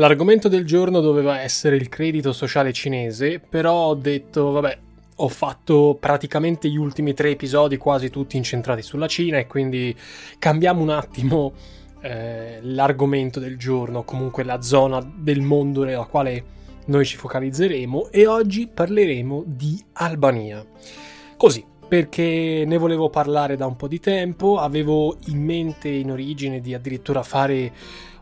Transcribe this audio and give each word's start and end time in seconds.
L'argomento 0.00 0.48
del 0.48 0.64
giorno 0.64 1.00
doveva 1.00 1.40
essere 1.42 1.76
il 1.76 1.90
credito 1.90 2.32
sociale 2.32 2.72
cinese, 2.72 3.38
però 3.38 3.88
ho 3.88 3.94
detto, 3.94 4.50
vabbè, 4.50 4.78
ho 5.16 5.28
fatto 5.28 5.94
praticamente 6.00 6.70
gli 6.70 6.78
ultimi 6.78 7.12
tre 7.12 7.32
episodi 7.32 7.76
quasi 7.76 8.08
tutti 8.08 8.38
incentrati 8.38 8.80
sulla 8.80 9.06
Cina 9.06 9.36
e 9.36 9.46
quindi 9.46 9.94
cambiamo 10.38 10.80
un 10.80 10.88
attimo 10.88 11.52
eh, 12.00 12.60
l'argomento 12.62 13.40
del 13.40 13.58
giorno, 13.58 14.02
comunque 14.02 14.42
la 14.42 14.62
zona 14.62 15.06
del 15.14 15.42
mondo 15.42 15.84
nella 15.84 16.06
quale 16.06 16.44
noi 16.86 17.04
ci 17.04 17.18
focalizzeremo 17.18 18.08
e 18.10 18.26
oggi 18.26 18.70
parleremo 18.72 19.42
di 19.46 19.84
Albania. 19.92 20.64
Così, 21.36 21.62
perché 21.86 22.64
ne 22.66 22.78
volevo 22.78 23.10
parlare 23.10 23.54
da 23.54 23.66
un 23.66 23.76
po' 23.76 23.86
di 23.86 24.00
tempo, 24.00 24.56
avevo 24.56 25.18
in 25.26 25.44
mente 25.44 25.88
in 25.90 26.10
origine 26.10 26.62
di 26.62 26.72
addirittura 26.72 27.22
fare 27.22 27.72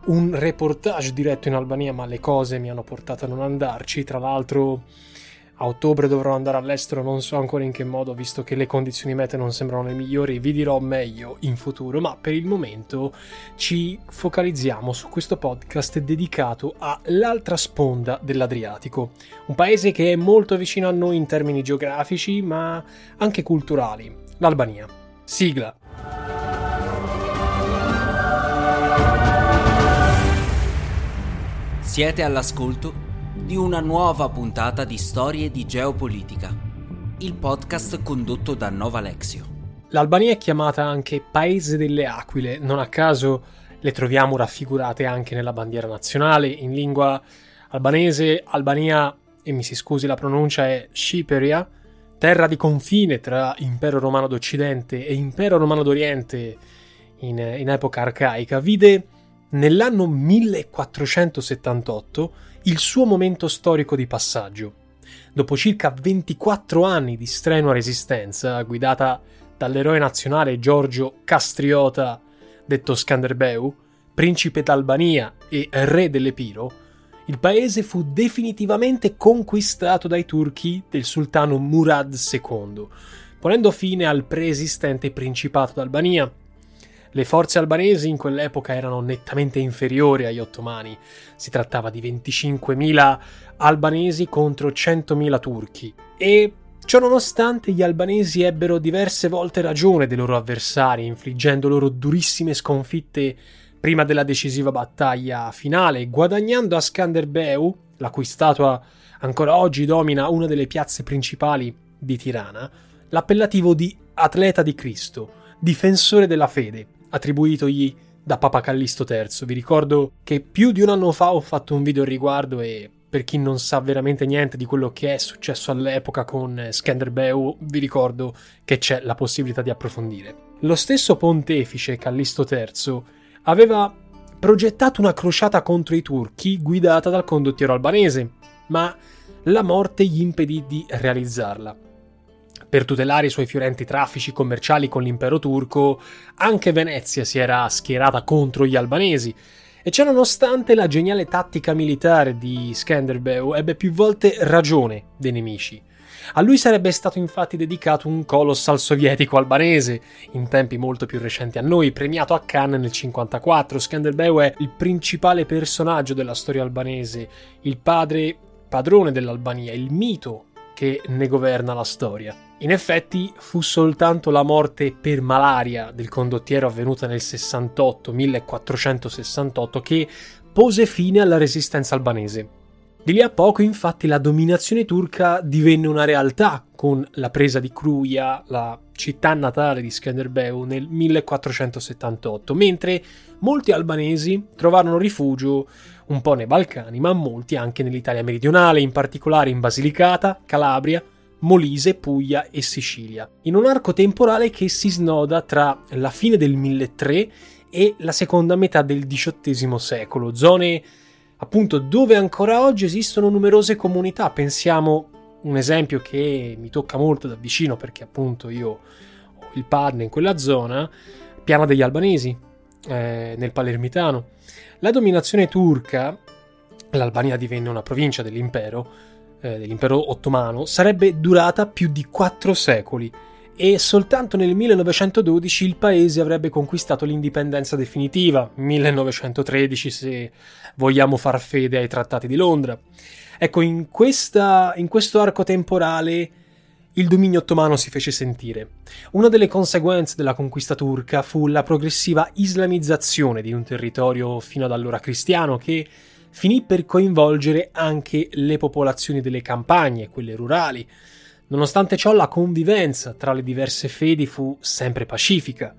un 0.06 0.30
reportage 0.34 1.12
diretto 1.12 1.48
in 1.48 1.54
Albania, 1.54 1.92
ma 1.92 2.06
le 2.06 2.20
cose 2.20 2.58
mi 2.58 2.70
hanno 2.70 2.82
portato 2.82 3.24
a 3.24 3.28
non 3.28 3.42
andarci. 3.42 4.04
Tra 4.04 4.18
l'altro, 4.18 4.82
a 5.60 5.66
ottobre 5.66 6.06
dovrò 6.06 6.34
andare 6.34 6.56
all'estero, 6.56 7.02
non 7.02 7.20
so 7.20 7.36
ancora 7.36 7.64
in 7.64 7.72
che 7.72 7.82
modo, 7.82 8.14
visto 8.14 8.44
che 8.44 8.54
le 8.54 8.66
condizioni 8.66 9.14
mete 9.14 9.36
non 9.36 9.52
sembrano 9.52 9.88
le 9.88 9.94
migliori, 9.94 10.38
vi 10.38 10.52
dirò 10.52 10.78
meglio 10.78 11.36
in 11.40 11.56
futuro, 11.56 12.00
ma 12.00 12.16
per 12.16 12.32
il 12.32 12.46
momento 12.46 13.12
ci 13.56 13.98
focalizziamo 14.06 14.92
su 14.92 15.08
questo 15.08 15.36
podcast 15.36 15.98
dedicato 15.98 16.74
all'altra 16.78 17.56
sponda 17.56 18.20
dell'Adriatico, 18.22 19.10
un 19.46 19.56
paese 19.56 19.90
che 19.90 20.12
è 20.12 20.16
molto 20.16 20.56
vicino 20.56 20.86
a 20.86 20.92
noi 20.92 21.16
in 21.16 21.26
termini 21.26 21.62
geografici, 21.62 22.40
ma 22.40 22.82
anche 23.16 23.42
culturali, 23.42 24.14
l'Albania. 24.38 24.86
Sigla. 25.24 25.87
Siete 31.98 32.22
all'ascolto 32.22 32.94
di 33.34 33.56
una 33.56 33.80
nuova 33.80 34.28
puntata 34.28 34.84
di 34.84 34.96
Storie 34.96 35.50
di 35.50 35.66
Geopolitica, 35.66 36.56
il 37.18 37.34
podcast 37.34 38.04
condotto 38.04 38.54
da 38.54 38.70
Nova 38.70 39.00
Lexio. 39.00 39.44
L'Albania 39.88 40.30
è 40.30 40.38
chiamata 40.38 40.84
anche 40.84 41.20
Paese 41.20 41.76
delle 41.76 42.06
Aquile, 42.06 42.58
non 42.58 42.78
a 42.78 42.86
caso 42.86 43.42
le 43.80 43.90
troviamo 43.90 44.36
raffigurate 44.36 45.06
anche 45.06 45.34
nella 45.34 45.52
bandiera 45.52 45.88
nazionale, 45.88 46.46
in 46.46 46.72
lingua 46.72 47.20
albanese, 47.70 48.44
Albania, 48.46 49.12
e 49.42 49.50
mi 49.50 49.64
si 49.64 49.74
scusi 49.74 50.06
la 50.06 50.14
pronuncia, 50.14 50.68
è 50.68 50.88
Sciperia, 50.92 51.68
terra 52.16 52.46
di 52.46 52.54
confine 52.56 53.18
tra 53.18 53.56
Impero 53.58 53.98
Romano 53.98 54.28
d'Occidente 54.28 55.04
e 55.04 55.14
Impero 55.14 55.56
Romano 55.56 55.82
d'Oriente 55.82 56.56
in, 57.22 57.38
in 57.38 57.68
epoca 57.68 58.02
arcaica, 58.02 58.60
vide 58.60 59.04
nell'anno 59.50 60.06
1478 60.06 62.32
il 62.64 62.78
suo 62.78 63.04
momento 63.04 63.46
storico 63.48 63.96
di 63.96 64.06
passaggio. 64.06 64.74
Dopo 65.32 65.56
circa 65.56 65.94
24 65.98 66.82
anni 66.82 67.16
di 67.16 67.26
strenua 67.26 67.72
resistenza, 67.72 68.60
guidata 68.62 69.20
dall'eroe 69.56 69.98
nazionale 69.98 70.58
Giorgio 70.58 71.20
Castriota, 71.24 72.20
detto 72.64 72.94
Scanderbeu, 72.94 73.74
principe 74.12 74.62
d'Albania 74.62 75.32
e 75.48 75.68
re 75.70 76.10
dell'Epiro, 76.10 76.72
il 77.26 77.38
paese 77.38 77.82
fu 77.82 78.12
definitivamente 78.12 79.16
conquistato 79.16 80.08
dai 80.08 80.24
turchi 80.24 80.82
del 80.88 81.04
sultano 81.04 81.58
Murad 81.58 82.14
II, 82.14 82.86
ponendo 83.38 83.70
fine 83.70 84.06
al 84.06 84.24
preesistente 84.24 85.10
principato 85.10 85.74
d'Albania 85.76 86.30
le 87.18 87.24
forze 87.24 87.58
albanesi 87.58 88.08
in 88.08 88.16
quell'epoca 88.16 88.76
erano 88.76 89.00
nettamente 89.00 89.58
inferiori 89.58 90.24
agli 90.24 90.38
ottomani. 90.38 90.96
Si 91.34 91.50
trattava 91.50 91.90
di 91.90 92.00
25.000 92.00 93.18
albanesi 93.56 94.28
contro 94.28 94.68
100.000 94.68 95.40
turchi. 95.40 95.92
E 96.16 96.52
Ciononostante 96.84 97.72
gli 97.72 97.82
albanesi 97.82 98.44
ebbero 98.44 98.78
diverse 98.78 99.28
volte 99.28 99.60
ragione 99.60 100.06
dei 100.06 100.16
loro 100.16 100.36
avversari, 100.36 101.04
infliggendo 101.04 101.68
loro 101.68 101.90
durissime 101.90 102.54
sconfitte 102.54 103.36
prima 103.78 104.04
della 104.04 104.22
decisiva 104.22 104.70
battaglia 104.70 105.50
finale, 105.50 106.08
guadagnando 106.08 106.76
a 106.76 106.80
Skanderbeu, 106.80 107.76
la 107.98 108.08
cui 108.08 108.24
statua 108.24 108.80
ancora 109.18 109.56
oggi 109.56 109.84
domina 109.84 110.28
una 110.28 110.46
delle 110.46 110.66
piazze 110.66 111.02
principali 111.02 111.74
di 111.98 112.16
Tirana, 112.16 112.70
l'appellativo 113.10 113.74
di 113.74 113.94
Atleta 114.14 114.62
di 114.62 114.74
Cristo, 114.74 115.32
difensore 115.58 116.26
della 116.26 116.46
fede, 116.46 116.86
attribuitogli 117.10 117.94
da 118.22 118.38
Papa 118.38 118.60
Callisto 118.60 119.06
III. 119.08 119.46
Vi 119.46 119.54
ricordo 119.54 120.12
che 120.22 120.40
più 120.40 120.72
di 120.72 120.82
un 120.82 120.90
anno 120.90 121.12
fa 121.12 121.32
ho 121.32 121.40
fatto 121.40 121.74
un 121.74 121.82
video 121.82 122.02
al 122.02 122.08
riguardo 122.08 122.60
e 122.60 122.90
per 123.08 123.24
chi 123.24 123.38
non 123.38 123.58
sa 123.58 123.80
veramente 123.80 124.26
niente 124.26 124.58
di 124.58 124.66
quello 124.66 124.92
che 124.92 125.14
è 125.14 125.18
successo 125.18 125.70
all'epoca 125.70 126.24
con 126.24 126.68
Skanderbeu, 126.70 127.56
vi 127.60 127.78
ricordo 127.78 128.34
che 128.64 128.76
c'è 128.76 129.00
la 129.02 129.14
possibilità 129.14 129.62
di 129.62 129.70
approfondire. 129.70 130.34
Lo 130.60 130.74
stesso 130.74 131.16
pontefice 131.16 131.96
Callisto 131.96 132.46
III 132.46 133.02
aveva 133.44 133.94
progettato 134.38 135.00
una 135.00 135.14
crociata 135.14 135.62
contro 135.62 135.94
i 135.94 136.02
turchi 136.02 136.60
guidata 136.60 137.08
dal 137.08 137.24
condottiero 137.24 137.72
albanese, 137.72 138.32
ma 138.66 138.94
la 139.44 139.62
morte 139.62 140.04
gli 140.04 140.20
impedì 140.20 140.64
di 140.68 140.84
realizzarla. 140.86 141.87
Per 142.68 142.84
tutelare 142.84 143.26
i 143.26 143.30
suoi 143.30 143.46
fiorenti 143.46 143.86
traffici 143.86 144.30
commerciali 144.32 144.88
con 144.88 145.02
l'impero 145.02 145.38
turco, 145.38 146.00
anche 146.34 146.72
Venezia 146.72 147.24
si 147.24 147.38
era 147.38 147.66
schierata 147.68 148.22
contro 148.22 148.66
gli 148.66 148.76
albanesi. 148.76 149.34
E 149.82 149.90
ciò 149.90 150.04
nonostante 150.04 150.74
la 150.74 150.86
geniale 150.86 151.24
tattica 151.24 151.72
militare 151.72 152.36
di 152.36 152.72
Skanderbeu 152.74 153.54
ebbe 153.54 153.74
più 153.74 153.90
volte 153.92 154.36
ragione 154.40 155.04
dei 155.16 155.32
nemici. 155.32 155.80
A 156.34 156.42
lui 156.42 156.58
sarebbe 156.58 156.90
stato 156.90 157.18
infatti 157.18 157.56
dedicato 157.56 158.06
un 158.06 158.26
colossal 158.26 158.78
sovietico 158.78 159.38
albanese, 159.38 160.02
in 160.32 160.46
tempi 160.48 160.76
molto 160.76 161.06
più 161.06 161.18
recenti 161.18 161.56
a 161.56 161.62
noi, 161.62 161.90
premiato 161.90 162.34
a 162.34 162.40
Cannes 162.40 162.80
nel 162.80 162.90
1954. 162.90 163.78
Skanderbeu 163.78 164.40
è 164.40 164.54
il 164.58 164.68
principale 164.68 165.46
personaggio 165.46 166.12
della 166.12 166.34
storia 166.34 166.62
albanese, 166.62 167.28
il 167.62 167.78
padre 167.78 168.36
padrone 168.68 169.10
dell'Albania, 169.10 169.72
il 169.72 169.90
mito 169.90 170.46
che 170.74 171.00
ne 171.06 171.28
governa 171.28 171.72
la 171.72 171.84
storia. 171.84 172.47
In 172.60 172.72
effetti 172.72 173.32
fu 173.36 173.60
soltanto 173.60 174.30
la 174.30 174.42
morte 174.42 174.92
per 174.92 175.20
malaria 175.20 175.92
del 175.94 176.08
condottiero 176.08 176.66
avvenuta 176.66 177.06
nel 177.06 177.20
68, 177.20 178.12
1468, 178.12 179.80
che 179.80 180.08
pose 180.52 180.84
fine 180.84 181.20
alla 181.20 181.36
resistenza 181.36 181.94
albanese. 181.94 182.48
Di 183.00 183.12
lì 183.12 183.22
a 183.22 183.30
poco, 183.30 183.62
infatti, 183.62 184.08
la 184.08 184.18
dominazione 184.18 184.84
turca 184.84 185.40
divenne 185.40 185.86
una 185.86 186.04
realtà 186.04 186.64
con 186.74 187.06
la 187.12 187.30
presa 187.30 187.60
di 187.60 187.70
Kruja, 187.72 188.42
la 188.48 188.76
città 188.90 189.32
natale 189.34 189.80
di 189.80 189.90
Skanderbeu, 189.90 190.64
nel 190.64 190.88
1478, 190.88 192.54
mentre 192.54 193.00
molti 193.38 193.70
albanesi 193.70 194.48
trovarono 194.56 194.98
rifugio 194.98 195.68
un 196.06 196.20
po' 196.20 196.34
nei 196.34 196.46
Balcani, 196.46 196.98
ma 196.98 197.12
molti 197.12 197.54
anche 197.54 197.84
nell'Italia 197.84 198.24
meridionale, 198.24 198.80
in 198.80 198.90
particolare 198.90 199.48
in 199.48 199.60
Basilicata, 199.60 200.40
Calabria, 200.44 201.00
Molise, 201.40 201.94
Puglia 201.94 202.48
e 202.50 202.62
Sicilia, 202.62 203.28
in 203.42 203.54
un 203.54 203.66
arco 203.66 203.92
temporale 203.92 204.50
che 204.50 204.68
si 204.68 204.90
snoda 204.90 205.42
tra 205.42 205.80
la 205.90 206.10
fine 206.10 206.36
del 206.36 206.54
1300 206.54 207.56
e 207.70 207.94
la 207.98 208.12
seconda 208.12 208.56
metà 208.56 208.82
del 208.82 209.06
XVIII 209.06 209.78
secolo, 209.78 210.34
zone 210.34 210.82
appunto 211.36 211.78
dove 211.78 212.16
ancora 212.16 212.62
oggi 212.62 212.84
esistono 212.84 213.28
numerose 213.28 213.76
comunità. 213.76 214.30
Pensiamo 214.30 215.10
un 215.42 215.56
esempio 215.56 216.00
che 216.00 216.56
mi 216.58 216.70
tocca 216.70 216.96
molto 216.96 217.28
da 217.28 217.36
vicino 217.36 217.76
perché 217.76 218.02
appunto 218.02 218.48
io 218.48 218.68
ho 218.68 218.80
il 219.54 219.64
partner 219.64 220.02
in 220.02 220.10
quella 220.10 220.36
zona, 220.36 220.88
Piana 221.44 221.64
degli 221.64 221.82
Albanesi, 221.82 222.36
eh, 222.88 223.34
nel 223.36 223.52
Palermitano. 223.52 224.30
La 224.80 224.90
dominazione 224.90 225.48
turca, 225.48 226.16
l'Albania 226.90 227.36
divenne 227.36 227.68
una 227.68 227.82
provincia 227.82 228.22
dell'impero, 228.22 228.90
eh, 229.40 229.58
dell'impero 229.58 230.10
ottomano, 230.10 230.64
sarebbe 230.64 231.20
durata 231.20 231.66
più 231.66 231.88
di 231.90 232.04
quattro 232.10 232.54
secoli 232.54 233.10
e 233.60 233.76
soltanto 233.78 234.36
nel 234.36 234.54
1912 234.54 235.64
il 235.64 235.74
paese 235.74 236.20
avrebbe 236.20 236.48
conquistato 236.48 237.04
l'indipendenza 237.04 237.74
definitiva, 237.74 238.48
1913 238.54 239.90
se 239.90 240.30
vogliamo 240.76 241.16
far 241.16 241.40
fede 241.40 241.78
ai 241.78 241.88
trattati 241.88 242.28
di 242.28 242.36
Londra. 242.36 242.78
Ecco, 243.36 243.60
in, 243.60 243.88
questa, 243.90 244.74
in 244.76 244.86
questo 244.86 245.20
arco 245.20 245.42
temporale 245.42 246.30
il 246.92 247.08
dominio 247.08 247.40
ottomano 247.40 247.76
si 247.76 247.90
fece 247.90 248.10
sentire. 248.10 248.68
Una 249.12 249.28
delle 249.28 249.48
conseguenze 249.48 250.14
della 250.16 250.34
conquista 250.34 250.74
turca 250.74 251.22
fu 251.22 251.46
la 251.46 251.62
progressiva 251.62 252.30
islamizzazione 252.34 253.42
di 253.42 253.52
un 253.52 253.64
territorio 253.64 254.38
fino 254.40 254.64
ad 254.64 254.72
allora 254.72 255.00
cristiano 255.00 255.56
che 255.58 255.86
finì 256.30 256.62
per 256.62 256.84
coinvolgere 256.84 257.70
anche 257.72 258.28
le 258.32 258.56
popolazioni 258.56 259.20
delle 259.20 259.42
campagne, 259.42 260.08
quelle 260.08 260.36
rurali. 260.36 260.86
Nonostante 261.48 261.96
ciò 261.96 262.12
la 262.12 262.28
convivenza 262.28 263.14
tra 263.14 263.32
le 263.32 263.42
diverse 263.42 263.88
fedi 263.88 264.26
fu 264.26 264.56
sempre 264.60 265.06
pacifica. 265.06 265.74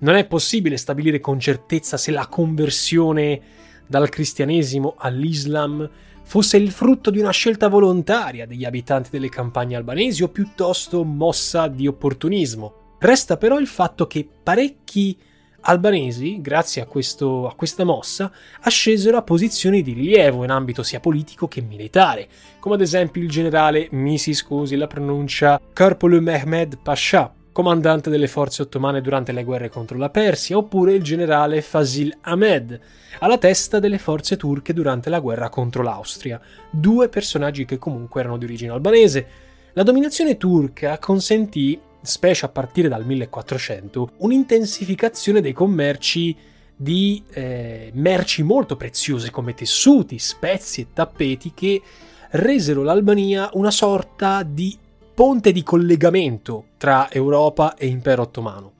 Non 0.00 0.14
è 0.14 0.26
possibile 0.26 0.76
stabilire 0.76 1.20
con 1.20 1.38
certezza 1.38 1.96
se 1.96 2.10
la 2.10 2.26
conversione 2.26 3.40
dal 3.86 4.08
cristianesimo 4.08 4.94
all'Islam 4.96 5.88
fosse 6.22 6.56
il 6.56 6.70
frutto 6.70 7.10
di 7.10 7.18
una 7.18 7.32
scelta 7.32 7.68
volontaria 7.68 8.46
degli 8.46 8.64
abitanti 8.64 9.10
delle 9.10 9.28
campagne 9.28 9.74
albanesi 9.74 10.22
o 10.22 10.28
piuttosto 10.28 11.02
mossa 11.02 11.66
di 11.66 11.88
opportunismo. 11.88 12.96
Resta 13.00 13.36
però 13.36 13.58
il 13.58 13.66
fatto 13.66 14.06
che 14.06 14.28
parecchi 14.42 15.18
albanesi, 15.62 16.40
grazie 16.40 16.82
a, 16.82 16.86
questo, 16.86 17.46
a 17.46 17.54
questa 17.54 17.84
mossa, 17.84 18.30
ascesero 18.62 19.16
a 19.16 19.22
posizioni 19.22 19.82
di 19.82 19.92
rilievo 19.92 20.44
in 20.44 20.50
ambito 20.50 20.82
sia 20.82 21.00
politico 21.00 21.48
che 21.48 21.60
militare, 21.60 22.28
come 22.58 22.74
ad 22.74 22.80
esempio 22.80 23.22
il 23.22 23.28
generale, 23.28 23.88
mi 23.92 24.18
si 24.18 24.34
scusi 24.34 24.76
la 24.76 24.86
pronuncia, 24.86 25.60
Karpolu 25.72 26.20
Mehmed 26.20 26.78
Pasha, 26.82 27.32
comandante 27.52 28.10
delle 28.10 28.28
forze 28.28 28.62
ottomane 28.62 29.00
durante 29.00 29.32
le 29.32 29.44
guerre 29.44 29.68
contro 29.68 29.98
la 29.98 30.10
Persia, 30.10 30.56
oppure 30.56 30.94
il 30.94 31.02
generale 31.02 31.60
Fasil 31.62 32.16
Ahmed, 32.22 32.80
alla 33.18 33.38
testa 33.38 33.78
delle 33.78 33.98
forze 33.98 34.36
turche 34.36 34.72
durante 34.72 35.10
la 35.10 35.20
guerra 35.20 35.48
contro 35.48 35.82
l'Austria, 35.82 36.40
due 36.70 37.08
personaggi 37.08 37.64
che 37.64 37.78
comunque 37.78 38.20
erano 38.20 38.38
di 38.38 38.44
origine 38.44 38.72
albanese. 38.72 39.26
La 39.74 39.82
dominazione 39.82 40.36
turca 40.36 40.98
consentì, 40.98 41.78
specie 42.02 42.46
a 42.46 42.48
partire 42.48 42.88
dal 42.88 43.04
1400, 43.04 44.10
un'intensificazione 44.18 45.40
dei 45.40 45.52
commerci 45.52 46.36
di 46.74 47.22
eh, 47.32 47.90
merci 47.94 48.42
molto 48.42 48.76
preziose 48.76 49.30
come 49.30 49.54
tessuti, 49.54 50.18
spezie 50.18 50.84
e 50.84 50.86
tappeti 50.94 51.52
che 51.54 51.82
resero 52.30 52.82
l'Albania 52.82 53.50
una 53.52 53.70
sorta 53.70 54.42
di 54.42 54.78
ponte 55.14 55.52
di 55.52 55.62
collegamento 55.62 56.68
tra 56.78 57.10
Europa 57.10 57.74
e 57.74 57.86
Impero 57.86 58.22
ottomano. 58.22 58.72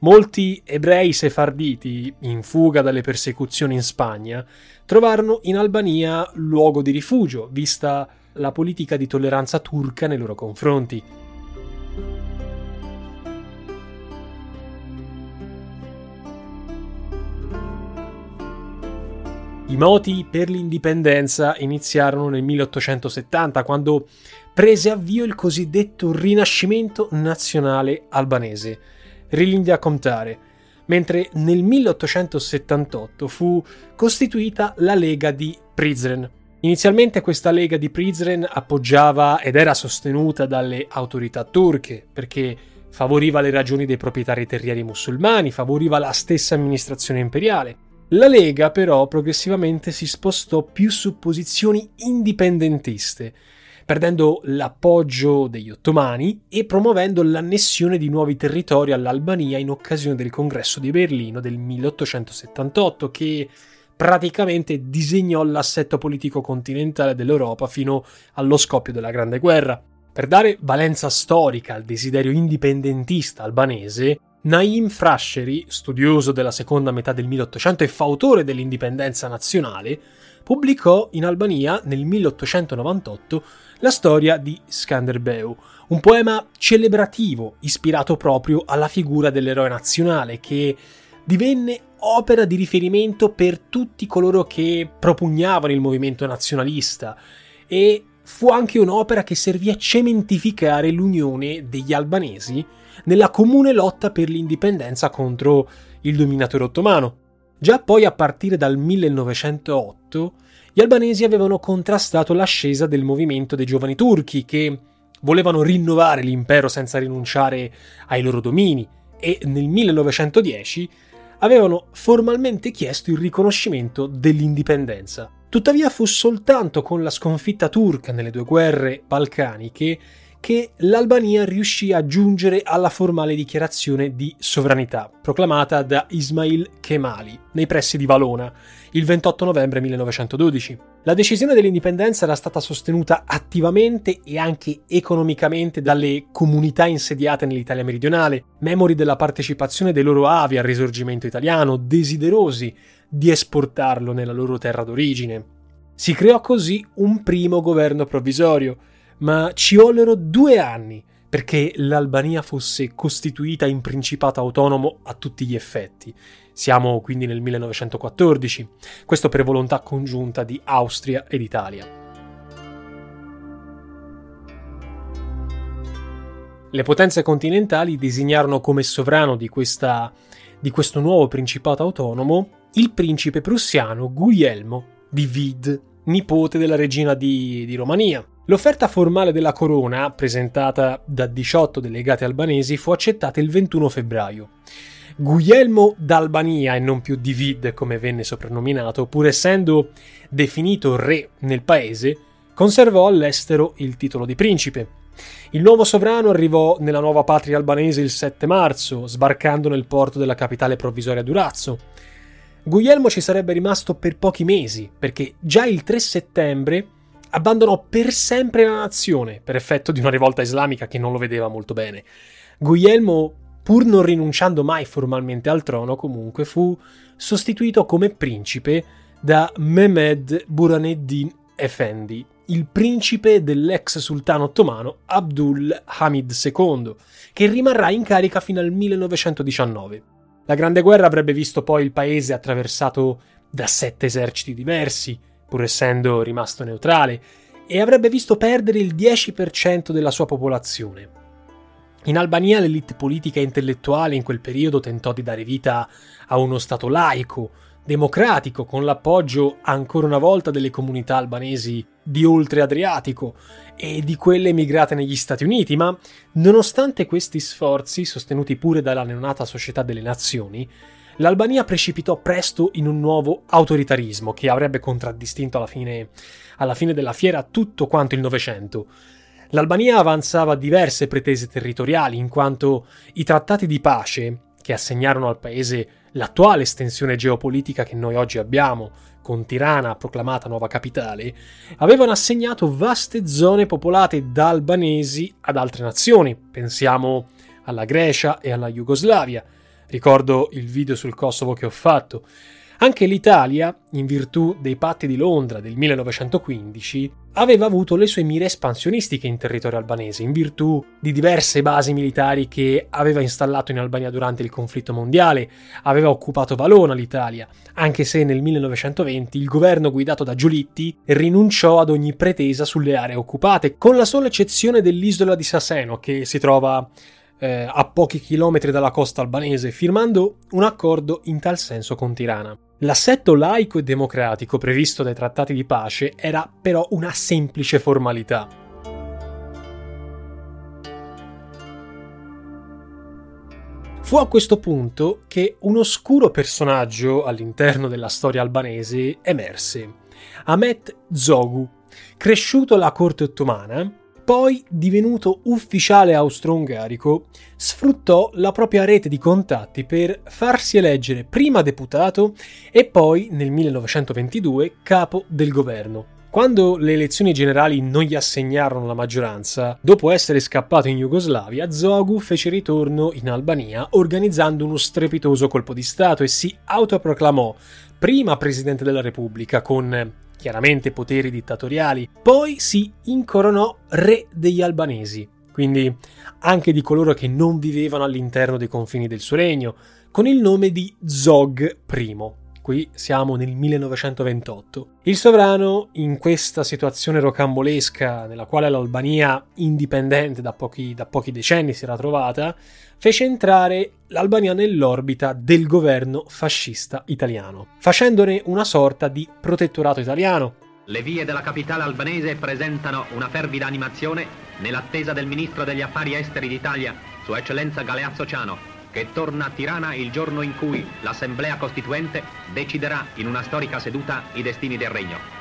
Molti 0.00 0.60
ebrei 0.64 1.12
sefarditi, 1.12 2.12
in 2.20 2.42
fuga 2.42 2.82
dalle 2.82 3.02
persecuzioni 3.02 3.74
in 3.74 3.82
Spagna, 3.82 4.44
trovarono 4.84 5.40
in 5.42 5.56
Albania 5.56 6.28
luogo 6.34 6.82
di 6.82 6.90
rifugio, 6.90 7.48
vista 7.50 8.08
la 8.34 8.52
politica 8.52 8.96
di 8.96 9.06
tolleranza 9.06 9.58
turca 9.58 10.06
nei 10.06 10.18
loro 10.18 10.34
confronti. 10.34 11.02
I 19.70 19.76
moti 19.76 20.26
per 20.28 20.50
l'indipendenza 20.50 21.54
iniziarono 21.56 22.28
nel 22.28 22.42
1870, 22.42 23.62
quando 23.62 24.08
prese 24.52 24.90
avvio 24.90 25.22
il 25.22 25.36
cosiddetto 25.36 26.10
Rinascimento 26.10 27.06
nazionale 27.12 28.06
albanese, 28.08 28.78
Rilindia 29.28 29.78
Contare, 29.78 30.38
mentre 30.86 31.28
nel 31.34 31.62
1878 31.62 33.28
fu 33.28 33.62
costituita 33.94 34.74
la 34.78 34.96
Lega 34.96 35.30
di 35.30 35.56
Prizren. 35.72 36.28
Inizialmente 36.62 37.20
questa 37.20 37.52
Lega 37.52 37.76
di 37.76 37.90
Prizren 37.90 38.44
appoggiava 38.50 39.40
ed 39.40 39.54
era 39.54 39.72
sostenuta 39.72 40.46
dalle 40.46 40.86
autorità 40.88 41.44
turche 41.44 42.04
perché 42.12 42.56
favoriva 42.90 43.40
le 43.40 43.50
ragioni 43.50 43.86
dei 43.86 43.96
proprietari 43.96 44.46
terrieri 44.46 44.82
musulmani, 44.82 45.52
favoriva 45.52 46.00
la 46.00 46.10
stessa 46.10 46.56
amministrazione 46.56 47.20
imperiale. 47.20 47.88
La 48.10 48.26
Lega 48.26 48.70
però 48.70 49.06
progressivamente 49.06 49.92
si 49.92 50.06
spostò 50.06 50.62
più 50.62 50.90
su 50.90 51.18
posizioni 51.18 51.90
indipendentiste 51.96 53.32
perdendo 53.90 54.40
l'appoggio 54.44 55.48
degli 55.48 55.68
ottomani 55.68 56.42
e 56.48 56.64
promuovendo 56.64 57.24
l'annessione 57.24 57.98
di 57.98 58.08
nuovi 58.08 58.36
territori 58.36 58.92
all'Albania 58.92 59.58
in 59.58 59.68
occasione 59.68 60.14
del 60.14 60.30
congresso 60.30 60.78
di 60.78 60.92
Berlino 60.92 61.40
del 61.40 61.58
1878 61.58 63.10
che 63.10 63.48
praticamente 63.96 64.88
disegnò 64.88 65.42
l'assetto 65.42 65.98
politico 65.98 66.40
continentale 66.40 67.16
dell'Europa 67.16 67.66
fino 67.66 68.04
allo 68.34 68.56
scoppio 68.56 68.92
della 68.92 69.10
Grande 69.10 69.40
Guerra. 69.40 69.82
Per 70.12 70.26
dare 70.28 70.56
valenza 70.60 71.10
storica 71.10 71.74
al 71.74 71.82
desiderio 71.82 72.30
indipendentista 72.30 73.42
albanese, 73.42 74.20
Naim 74.42 74.88
Frasheri, 74.88 75.66
studioso 75.68 76.32
della 76.32 76.50
seconda 76.50 76.92
metà 76.92 77.12
del 77.12 77.26
1800 77.26 77.84
e 77.84 77.88
fautore 77.88 78.42
dell'indipendenza 78.42 79.28
nazionale, 79.28 80.00
pubblicò 80.42 81.10
in 81.12 81.26
Albania 81.26 81.78
nel 81.84 82.06
1898 82.06 83.44
la 83.80 83.90
storia 83.90 84.38
di 84.38 84.58
Skanderbeu, 84.66 85.54
un 85.88 86.00
poema 86.00 86.46
celebrativo 86.56 87.56
ispirato 87.60 88.16
proprio 88.16 88.62
alla 88.64 88.88
figura 88.88 89.28
dell'eroe 89.28 89.68
nazionale 89.68 90.40
che 90.40 90.74
divenne 91.22 91.80
opera 91.98 92.46
di 92.46 92.56
riferimento 92.56 93.32
per 93.32 93.58
tutti 93.58 94.06
coloro 94.06 94.44
che 94.44 94.88
propugnavano 94.98 95.74
il 95.74 95.80
movimento 95.80 96.24
nazionalista 96.24 97.14
e 97.66 98.04
fu 98.22 98.48
anche 98.48 98.78
un'opera 98.78 99.22
che 99.22 99.34
servì 99.34 99.68
a 99.68 99.76
cementificare 99.76 100.90
l'unione 100.90 101.68
degli 101.68 101.92
albanesi 101.92 102.64
nella 103.04 103.30
comune 103.30 103.72
lotta 103.72 104.10
per 104.10 104.28
l'indipendenza 104.28 105.10
contro 105.10 105.68
il 106.02 106.16
dominatore 106.16 106.64
ottomano. 106.64 107.16
Già 107.58 107.78
poi 107.78 108.04
a 108.04 108.12
partire 108.12 108.56
dal 108.56 108.76
1908 108.76 110.32
gli 110.72 110.80
albanesi 110.80 111.24
avevano 111.24 111.58
contrastato 111.58 112.32
l'ascesa 112.32 112.86
del 112.86 113.02
movimento 113.02 113.56
dei 113.56 113.66
giovani 113.66 113.94
turchi 113.94 114.44
che 114.44 114.78
volevano 115.22 115.62
rinnovare 115.62 116.22
l'impero 116.22 116.68
senza 116.68 116.98
rinunciare 116.98 117.72
ai 118.08 118.22
loro 118.22 118.40
domini 118.40 118.86
e 119.18 119.38
nel 119.44 119.68
1910 119.68 120.88
avevano 121.40 121.86
formalmente 121.92 122.70
chiesto 122.70 123.10
il 123.10 123.18
riconoscimento 123.18 124.06
dell'indipendenza. 124.06 125.30
Tuttavia 125.48 125.90
fu 125.90 126.04
soltanto 126.04 126.80
con 126.82 127.02
la 127.02 127.10
sconfitta 127.10 127.68
turca 127.68 128.12
nelle 128.12 128.30
due 128.30 128.44
guerre 128.44 129.02
balcaniche 129.06 129.98
che 130.40 130.70
l'Albania 130.78 131.44
riuscì 131.44 131.92
a 131.92 132.06
giungere 132.06 132.62
alla 132.64 132.88
formale 132.88 133.34
dichiarazione 133.34 134.16
di 134.16 134.34
sovranità 134.38 135.10
proclamata 135.20 135.82
da 135.82 136.06
Ismail 136.08 136.70
Kemali 136.80 137.38
nei 137.52 137.66
pressi 137.66 137.98
di 137.98 138.06
Valona 138.06 138.50
il 138.92 139.04
28 139.04 139.44
novembre 139.44 139.80
1912. 139.80 140.78
La 141.04 141.14
decisione 141.14 141.54
dell'indipendenza 141.54 142.24
era 142.24 142.34
stata 142.34 142.58
sostenuta 142.58 143.24
attivamente 143.26 144.20
e 144.24 144.38
anche 144.38 144.80
economicamente 144.88 145.82
dalle 145.82 146.26
comunità 146.32 146.86
insediate 146.86 147.46
nell'Italia 147.46 147.84
meridionale, 147.84 148.44
memori 148.60 148.94
della 148.94 149.16
partecipazione 149.16 149.92
dei 149.92 150.02
loro 150.02 150.26
avi 150.26 150.58
al 150.58 150.64
risorgimento 150.64 151.26
italiano, 151.26 151.76
desiderosi 151.76 152.74
di 153.08 153.30
esportarlo 153.30 154.12
nella 154.12 154.32
loro 154.32 154.58
terra 154.58 154.84
d'origine. 154.84 155.44
Si 155.94 156.14
creò 156.14 156.40
così 156.40 156.84
un 156.94 157.22
primo 157.22 157.60
governo 157.60 158.06
provvisorio, 158.06 158.76
ma 159.20 159.50
ci 159.54 159.76
vollero 159.76 160.14
due 160.14 160.58
anni 160.58 161.02
perché 161.28 161.72
l'Albania 161.76 162.42
fosse 162.42 162.94
costituita 162.94 163.66
in 163.66 163.80
principato 163.80 164.40
autonomo 164.40 164.98
a 165.04 165.14
tutti 165.14 165.46
gli 165.46 165.54
effetti. 165.54 166.12
Siamo 166.52 167.00
quindi 167.00 167.26
nel 167.26 167.40
1914, 167.40 168.68
questo 169.06 169.28
per 169.28 169.44
volontà 169.44 169.80
congiunta 169.80 170.42
di 170.42 170.60
Austria 170.64 171.26
ed 171.28 171.40
Italia. 171.40 171.98
Le 176.72 176.82
potenze 176.82 177.22
continentali 177.22 177.96
designarono 177.96 178.60
come 178.60 178.82
sovrano 178.82 179.36
di, 179.36 179.48
questa, 179.48 180.12
di 180.58 180.70
questo 180.70 181.00
nuovo 181.00 181.28
principato 181.28 181.82
autonomo 181.82 182.58
il 182.74 182.92
principe 182.92 183.40
prussiano 183.40 184.12
Guglielmo 184.12 184.98
di 185.10 185.26
Vid, 185.26 185.82
nipote 186.04 186.58
della 186.58 186.76
regina 186.76 187.14
di, 187.14 187.64
di 187.66 187.74
Romania. 187.74 188.24
L'offerta 188.50 188.88
formale 188.88 189.30
della 189.30 189.52
corona, 189.52 190.10
presentata 190.10 191.00
da 191.04 191.26
18 191.26 191.78
delegati 191.78 192.24
albanesi, 192.24 192.76
fu 192.76 192.90
accettata 192.90 193.38
il 193.38 193.48
21 193.48 193.88
febbraio. 193.88 194.48
Guglielmo 195.14 195.94
d'Albania, 195.96 196.74
e 196.74 196.80
non 196.80 197.00
più 197.00 197.14
di 197.14 197.32
Vid 197.32 197.72
come 197.74 198.00
venne 198.00 198.24
soprannominato, 198.24 199.06
pur 199.06 199.28
essendo 199.28 199.90
definito 200.28 200.96
re 200.96 201.30
nel 201.42 201.62
paese, 201.62 202.18
conservò 202.52 203.06
all'estero 203.06 203.74
il 203.76 203.96
titolo 203.96 204.26
di 204.26 204.34
principe. 204.34 204.88
Il 205.50 205.62
nuovo 205.62 205.84
sovrano 205.84 206.30
arrivò 206.30 206.76
nella 206.80 206.98
nuova 206.98 207.22
patria 207.22 207.56
albanese 207.56 208.00
il 208.00 208.10
7 208.10 208.46
marzo, 208.46 209.06
sbarcando 209.06 209.68
nel 209.68 209.86
porto 209.86 210.18
della 210.18 210.34
capitale 210.34 210.74
provvisoria 210.74 211.22
Durazzo. 211.22 211.78
Guglielmo 212.64 213.08
ci 213.10 213.20
sarebbe 213.20 213.52
rimasto 213.52 213.94
per 213.94 214.18
pochi 214.18 214.42
mesi, 214.42 214.90
perché 214.98 215.34
già 215.38 215.66
il 215.66 215.84
3 215.84 216.00
settembre 216.00 216.86
abbandonò 217.30 217.84
per 217.88 218.12
sempre 218.12 218.64
la 218.64 218.80
nazione 218.80 219.40
per 219.42 219.56
effetto 219.56 219.92
di 219.92 220.00
una 220.00 220.10
rivolta 220.10 220.42
islamica 220.42 220.86
che 220.86 220.98
non 220.98 221.12
lo 221.12 221.18
vedeva 221.18 221.48
molto 221.48 221.74
bene. 221.74 222.04
Guglielmo, 222.58 223.32
pur 223.62 223.84
non 223.84 224.02
rinunciando 224.02 224.64
mai 224.64 224.84
formalmente 224.84 225.48
al 225.48 225.62
trono, 225.62 225.96
comunque 225.96 226.44
fu 226.44 226.76
sostituito 227.16 227.84
come 227.84 228.10
principe 228.10 228.84
da 229.20 229.50
Mehmed 229.56 230.44
Burhaneddin 230.46 231.32
Effendi, 231.56 232.24
il 232.46 232.66
principe 232.66 233.44
dell'ex 233.44 233.98
sultano 233.98 234.44
ottomano 234.44 234.98
Abdul 235.06 235.82
Hamid 235.84 236.32
II, 236.32 236.94
che 237.32 237.46
rimarrà 237.46 237.90
in 237.90 238.02
carica 238.02 238.40
fino 238.40 238.60
al 238.60 238.72
1919. 238.72 240.02
La 240.46 240.54
Grande 240.54 240.80
Guerra 240.80 241.06
avrebbe 241.06 241.32
visto 241.32 241.62
poi 241.62 241.84
il 241.84 241.92
paese 241.92 242.32
attraversato 242.32 243.20
da 243.48 243.66
sette 243.66 244.06
eserciti 244.06 244.54
diversi, 244.54 245.16
pur 245.50 245.64
essendo 245.64 246.22
rimasto 246.22 246.62
neutrale, 246.62 247.20
e 247.66 247.80
avrebbe 247.80 248.08
visto 248.08 248.36
perdere 248.36 248.78
il 248.78 248.94
10% 248.94 249.90
della 249.90 250.10
sua 250.10 250.26
popolazione. 250.26 251.18
In 252.04 252.16
Albania 252.16 252.60
l'elite 252.60 252.94
politica 252.94 253.40
e 253.40 253.42
intellettuale 253.42 254.14
in 254.14 254.22
quel 254.22 254.40
periodo 254.40 254.80
tentò 254.80 255.12
di 255.12 255.22
dare 255.22 255.44
vita 255.44 255.86
a 256.28 256.38
uno 256.38 256.58
Stato 256.58 256.88
laico, 256.88 257.50
democratico, 257.84 258.64
con 258.64 258.84
l'appoggio 258.84 259.58
ancora 259.62 260.06
una 260.06 260.18
volta 260.18 260.50
delle 260.50 260.70
comunità 260.70 261.16
albanesi 261.16 261.84
di 262.02 262.24
oltre 262.24 262.60
Adriatico 262.60 263.34
e 263.76 264.00
di 264.02 264.16
quelle 264.16 264.50
emigrate 264.50 264.94
negli 264.94 265.16
Stati 265.16 265.44
Uniti, 265.44 265.76
ma 265.76 265.96
nonostante 266.32 267.06
questi 267.06 267.40
sforzi, 267.40 268.04
sostenuti 268.04 268.56
pure 268.56 268.80
dalla 268.80 269.02
neonata 269.02 269.44
Società 269.44 269.82
delle 269.82 270.02
Nazioni, 270.02 270.68
l'Albania 271.16 271.64
precipitò 271.64 272.16
presto 272.16 272.70
in 272.74 272.86
un 272.86 273.00
nuovo 273.00 273.42
autoritarismo 273.46 274.32
che 274.32 274.48
avrebbe 274.48 274.78
contraddistinto 274.78 275.56
alla 275.56 275.66
fine, 275.66 276.08
alla 276.56 276.74
fine 276.74 276.94
della 276.94 277.12
fiera 277.12 277.42
tutto 277.42 277.86
quanto 277.86 278.14
il 278.14 278.20
Novecento. 278.20 278.86
L'Albania 279.50 279.98
avanzava 279.98 280.54
diverse 280.54 281.08
pretese 281.08 281.48
territoriali, 281.48 282.16
in 282.16 282.28
quanto 282.28 282.86
i 283.14 283.24
trattati 283.24 283.66
di 283.66 283.80
pace, 283.80 284.38
che 284.62 284.72
assegnarono 284.72 285.28
al 285.28 285.38
paese 285.38 285.88
l'attuale 286.12 286.62
estensione 286.62 287.16
geopolitica 287.16 287.82
che 287.82 287.96
noi 287.96 288.14
oggi 288.14 288.38
abbiamo, 288.38 288.90
con 289.22 289.44
Tirana 289.46 289.96
proclamata 289.96 290.48
nuova 290.48 290.66
capitale, 290.66 291.34
avevano 291.78 292.12
assegnato 292.12 292.74
vaste 292.74 293.26
zone 293.26 293.66
popolate 293.66 294.30
da 294.32 294.48
albanesi 294.48 295.32
ad 295.42 295.56
altre 295.56 295.84
nazioni. 295.84 296.36
Pensiamo 296.36 297.28
alla 297.64 297.84
Grecia 297.84 298.40
e 298.40 298.50
alla 298.50 298.70
Jugoslavia. 298.70 299.44
Ricordo 299.90 300.50
il 300.52 300.66
video 300.66 300.94
sul 300.94 301.16
Kosovo 301.16 301.52
che 301.52 301.66
ho 301.66 301.70
fatto. 301.70 302.22
Anche 302.78 303.06
l'Italia, 303.06 303.76
in 303.90 304.06
virtù 304.06 304.56
dei 304.60 304.76
patti 304.76 305.08
di 305.08 305.16
Londra 305.16 305.60
del 305.60 305.76
1915, 305.76 307.12
aveva 307.34 307.66
avuto 307.66 307.96
le 307.96 308.06
sue 308.06 308.22
mire 308.22 308.44
espansionistiche 308.44 309.26
in 309.26 309.36
territorio 309.36 309.78
albanese, 309.78 310.22
in 310.22 310.30
virtù 310.30 310.82
di 310.98 311.10
diverse 311.10 311.60
basi 311.60 311.92
militari 311.92 312.46
che 312.46 312.86
aveva 312.88 313.20
installato 313.20 313.72
in 313.72 313.80
Albania 313.80 314.10
durante 314.10 314.42
il 314.42 314.48
conflitto 314.48 314.92
mondiale, 314.92 315.50
aveva 315.82 316.08
occupato 316.08 316.54
Valona 316.54 316.94
l'Italia, 316.94 317.48
anche 317.74 318.04
se 318.04 318.22
nel 318.22 318.40
1920 318.40 319.38
il 319.38 319.44
governo 319.44 319.90
guidato 319.90 320.22
da 320.22 320.36
Giulitti 320.36 320.96
rinunciò 321.06 321.80
ad 321.80 321.90
ogni 321.90 322.14
pretesa 322.14 322.64
sulle 322.64 322.96
aree 322.96 323.16
occupate, 323.16 323.76
con 323.76 323.96
la 323.96 324.04
sola 324.04 324.28
eccezione 324.28 324.80
dell'isola 324.82 325.34
di 325.34 325.44
Sasseno, 325.44 325.98
che 325.98 326.24
si 326.24 326.38
trova 326.38 326.88
eh, 327.40 327.66
a 327.68 327.84
pochi 327.86 328.20
chilometri 328.20 328.70
dalla 328.70 328.90
costa 328.90 329.22
albanese, 329.22 329.70
firmando 329.72 330.36
un 330.50 330.62
accordo 330.62 331.22
in 331.24 331.40
tal 331.40 331.58
senso 331.58 331.96
con 331.96 332.14
Tirana. 332.14 332.56
L'assetto 332.78 333.34
laico 333.34 333.78
e 333.78 333.82
democratico 333.82 334.56
previsto 334.56 335.02
dai 335.02 335.14
trattati 335.14 335.52
di 335.52 335.64
pace 335.64 336.12
era 336.16 336.50
però 336.60 336.86
una 336.90 337.12
semplice 337.12 337.78
formalità. 337.78 338.48
Fu 344.02 344.16
a 344.16 344.26
questo 344.26 344.58
punto 344.58 345.22
che 345.28 345.56
un 345.60 345.76
oscuro 345.76 346.30
personaggio 346.30 347.24
all'interno 347.24 347.86
della 347.86 348.08
storia 348.08 348.42
albanese 348.42 349.18
emerse, 349.22 349.98
Ahmet 350.46 350.96
Zogu, 351.12 351.68
cresciuto 352.16 352.74
alla 352.74 352.92
corte 352.92 353.24
ottomana, 353.24 353.99
poi 354.30 354.64
divenuto 354.68 355.40
ufficiale 355.46 356.14
austro-ungarico, 356.14 357.24
sfruttò 357.56 358.30
la 358.34 358.52
propria 358.52 358.84
rete 358.84 359.08
di 359.08 359.18
contatti 359.18 359.82
per 359.82 360.20
farsi 360.22 360.76
eleggere 360.76 361.24
prima 361.24 361.62
deputato 361.62 362.34
e 362.70 362.84
poi 362.84 363.26
nel 363.32 363.50
1922 363.50 364.74
capo 364.84 365.24
del 365.26 365.50
governo. 365.50 366.18
Quando 366.30 366.76
le 366.76 366.92
elezioni 366.92 367.32
generali 367.32 367.80
non 367.80 368.04
gli 368.04 368.14
assegnarono 368.14 368.86
la 368.86 368.94
maggioranza, 368.94 369.76
dopo 369.82 370.12
essere 370.12 370.38
scappato 370.38 370.86
in 370.86 370.98
Jugoslavia, 370.98 371.72
Zogu 371.72 372.20
fece 372.20 372.50
ritorno 372.50 373.10
in 373.14 373.28
Albania 373.28 373.88
organizzando 373.90 374.64
uno 374.64 374.76
strepitoso 374.76 375.48
colpo 375.48 375.74
di 375.74 375.82
Stato 375.82 376.22
e 376.22 376.28
si 376.28 376.56
autoproclamò 376.66 377.52
prima 377.98 378.36
presidente 378.36 378.84
della 378.84 379.00
Repubblica 379.00 379.60
con 379.60 380.28
chiaramente 380.40 380.90
poteri 380.90 381.30
dittatoriali, 381.30 382.08
poi 382.22 382.58
si 382.58 382.90
incoronò 383.04 383.76
re 383.90 384.26
degli 384.32 384.62
albanesi, 384.62 385.28
quindi 385.52 385.94
anche 386.40 386.72
di 386.72 386.80
coloro 386.80 387.12
che 387.12 387.28
non 387.28 387.58
vivevano 387.58 388.04
all'interno 388.04 388.56
dei 388.56 388.66
confini 388.66 389.06
del 389.06 389.20
suo 389.20 389.36
regno, 389.36 389.76
con 390.10 390.26
il 390.26 390.40
nome 390.40 390.70
di 390.70 390.92
Zog 391.04 391.76
I. 391.94 392.16
Qui 392.70 392.88
siamo 392.94 393.34
nel 393.34 393.50
1928. 393.50 394.88
Il 395.02 395.16
sovrano, 395.16 395.88
in 395.94 396.18
questa 396.18 396.62
situazione 396.62 397.18
rocambolesca 397.18 398.26
nella 398.26 398.44
quale 398.44 398.70
l'Albania, 398.70 399.44
indipendente 399.56 400.40
da 400.40 400.52
pochi, 400.52 400.94
da 400.94 401.04
pochi 401.04 401.32
decenni, 401.32 401.72
si 401.72 401.82
era 401.82 401.96
trovata, 401.96 402.54
fece 402.96 403.24
entrare 403.24 403.94
l'Albania 404.06 404.52
nell'orbita 404.52 405.32
del 405.32 405.66
governo 405.66 406.22
fascista 406.28 407.02
italiano, 407.06 407.66
facendone 407.80 408.40
una 408.44 408.62
sorta 408.62 409.08
di 409.08 409.28
protettorato 409.40 409.98
italiano. 409.98 410.54
Le 410.84 411.02
vie 411.02 411.24
della 411.24 411.40
capitale 411.40 411.82
albanese 411.82 412.36
presentano 412.36 413.06
una 413.16 413.28
fervida 413.28 413.66
animazione 413.66 414.24
nell'attesa 414.58 415.12
del 415.12 415.26
ministro 415.26 415.64
degli 415.64 415.80
affari 415.80 416.14
esteri 416.14 416.46
d'Italia, 416.46 416.94
Sua 417.24 417.38
Eccellenza 417.38 417.82
Galeazzo 417.82 418.24
Ciano, 418.24 418.69
che 418.90 419.08
torna 419.12 419.46
a 419.46 419.50
Tirana 419.50 419.94
il 419.94 420.10
giorno 420.10 420.42
in 420.42 420.56
cui 420.56 420.86
l'Assemblea 421.02 421.56
Costituente 421.56 422.22
deciderà 422.52 423.06
in 423.14 423.26
una 423.26 423.42
storica 423.42 423.78
seduta 423.78 424.24
i 424.34 424.42
destini 424.42 424.76
del 424.76 424.90
regno. 424.90 425.38